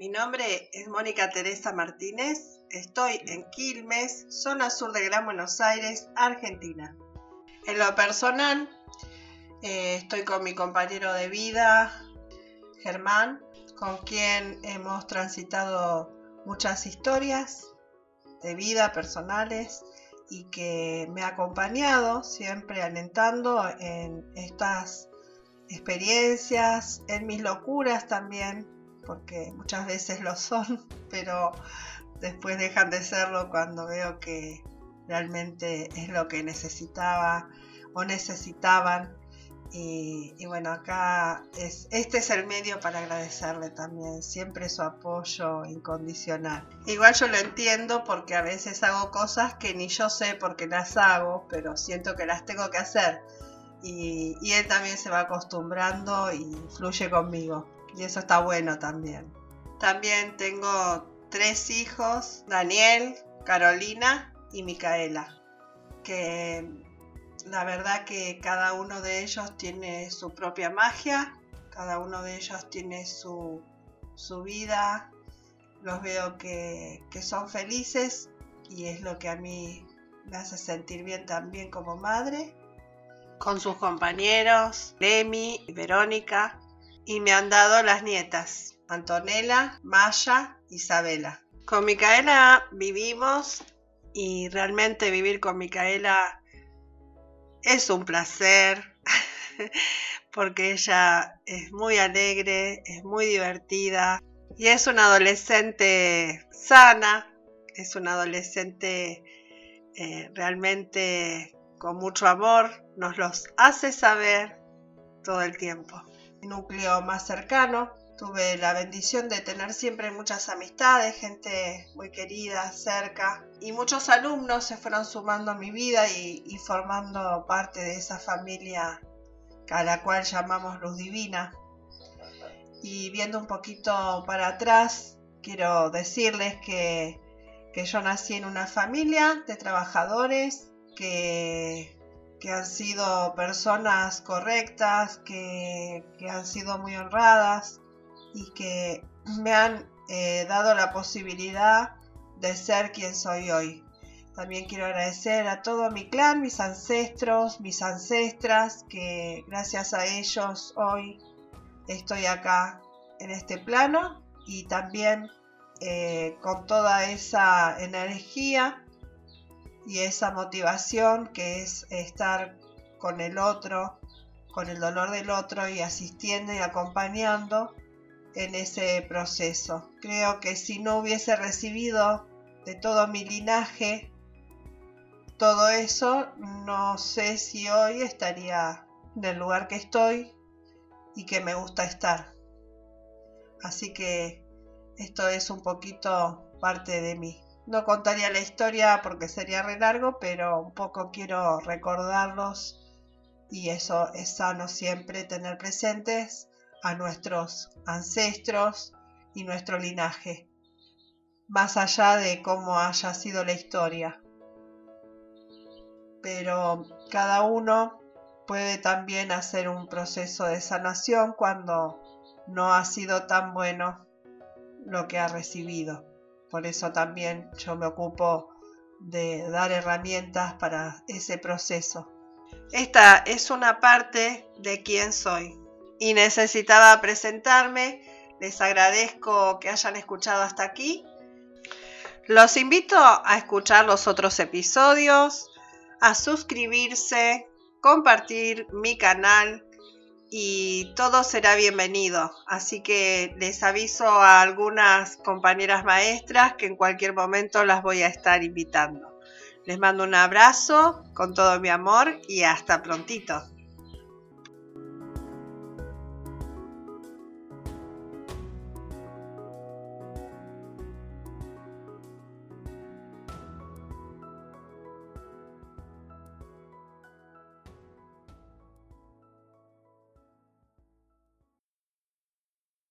[0.00, 6.06] Mi nombre es Mónica Teresa Martínez, estoy en Quilmes, zona sur de Gran Buenos Aires,
[6.14, 6.96] Argentina.
[7.66, 8.70] En lo personal,
[9.64, 12.00] eh, estoy con mi compañero de vida,
[12.80, 13.42] Germán,
[13.76, 16.14] con quien hemos transitado
[16.46, 17.66] muchas historias
[18.44, 19.82] de vida personales
[20.30, 25.08] y que me ha acompañado siempre alentando en estas
[25.68, 28.77] experiencias, en mis locuras también,
[29.08, 31.50] porque muchas veces lo son, pero
[32.20, 34.62] después dejan de serlo cuando veo que
[35.08, 37.48] realmente es lo que necesitaba
[37.94, 39.16] o necesitaban.
[39.70, 46.66] Y, bueno, acá es, este es el medio para agradecerle también, siempre su apoyo incondicional.
[46.86, 50.66] Igual yo lo entiendo porque a veces hago cosas que ni yo sé por qué
[50.68, 53.20] las hago, pero siento que las tengo que hacer.
[53.82, 59.32] Y, y él también se va acostumbrando y fluye conmigo y eso está bueno también.
[59.78, 65.40] También tengo tres hijos, Daniel, Carolina y Micaela,
[66.02, 66.68] que
[67.46, 71.34] la verdad que cada uno de ellos tiene su propia magia,
[71.70, 73.62] cada uno de ellos tiene su,
[74.44, 75.10] vida,
[75.82, 78.30] los veo que, que son felices
[78.68, 79.86] y es lo que a mí
[80.26, 82.54] me hace sentir bien también como madre.
[83.38, 86.58] Con sus compañeros, Lemi y Verónica,
[87.08, 91.42] y me han dado las nietas, Antonella, Maya, Isabela.
[91.64, 93.64] Con Micaela vivimos
[94.12, 96.42] y realmente vivir con Micaela
[97.62, 98.94] es un placer
[100.34, 104.22] porque ella es muy alegre, es muy divertida
[104.58, 107.34] y es una adolescente sana,
[107.74, 109.24] es una adolescente
[109.96, 114.60] eh, realmente con mucho amor, nos los hace saber
[115.24, 116.02] todo el tiempo
[116.42, 117.90] núcleo más cercano.
[118.16, 124.64] Tuve la bendición de tener siempre muchas amistades, gente muy querida, cerca, y muchos alumnos
[124.64, 129.00] se fueron sumando a mi vida y, formando parte de esa familia
[129.70, 131.52] a la cual llamamos Luz Divina.
[132.82, 137.20] Y viendo un poquito para atrás, quiero decirles que,
[137.72, 141.97] que yo nací en una familia de trabajadores que
[142.40, 147.80] que han sido personas correctas, que, han sido muy honradas
[148.34, 149.04] y que
[149.42, 151.96] me han eh, dado la posibilidad
[152.40, 153.84] de ser quien soy hoy.
[154.34, 160.74] También quiero agradecer a todo mi clan, mis ancestros, mis ancestras, que gracias a ellos
[160.76, 161.18] hoy
[161.88, 162.80] estoy acá
[163.18, 165.28] en este plano y también
[165.80, 168.84] eh, con toda esa energía
[169.88, 172.58] y esa motivación que es estar
[172.98, 173.98] con el otro,
[174.52, 177.74] con el dolor del otro y asistiendo y acompañando
[178.34, 179.90] en ese proceso.
[180.02, 182.28] Creo que si no hubiese recibido
[182.66, 184.12] de todo mi linaje
[185.38, 188.84] todo eso, no sé si hoy estaría
[189.16, 190.34] en el lugar que estoy
[191.14, 192.34] y que me gusta estar.
[193.62, 194.44] Así que
[194.96, 197.40] esto es un poquito parte de mí.
[197.68, 202.80] No contaría la historia porque sería re largo, pero un poco quiero recordarlos
[203.50, 206.48] y eso es sano siempre tener presentes
[206.82, 208.94] a nuestros ancestros
[209.34, 210.48] y nuestro linaje,
[211.46, 214.22] más allá de cómo haya sido la historia.
[216.22, 218.00] Pero cada uno
[218.46, 222.00] puede también hacer un proceso de sanación cuando
[222.46, 224.06] no ha sido tan bueno
[224.86, 226.17] lo que ha recibido.
[226.50, 228.48] Por eso también yo me ocupo
[229.00, 232.10] de dar herramientas para ese proceso.
[232.72, 235.58] Esta es una parte de quién soy
[235.98, 238.02] y necesitaba presentarme.
[238.40, 241.04] Les agradezco que hayan escuchado hasta aquí.
[242.26, 245.50] Los invito a escuchar los otros episodios,
[246.00, 247.48] a suscribirse,
[247.80, 249.67] compartir mi canal
[250.30, 252.32] y todo será bienvenido.
[252.46, 258.08] Así que les aviso a algunas compañeras maestras que en cualquier momento las voy a
[258.08, 259.18] estar invitando.
[259.64, 263.42] Les mando un abrazo con todo mi amor y hasta prontito.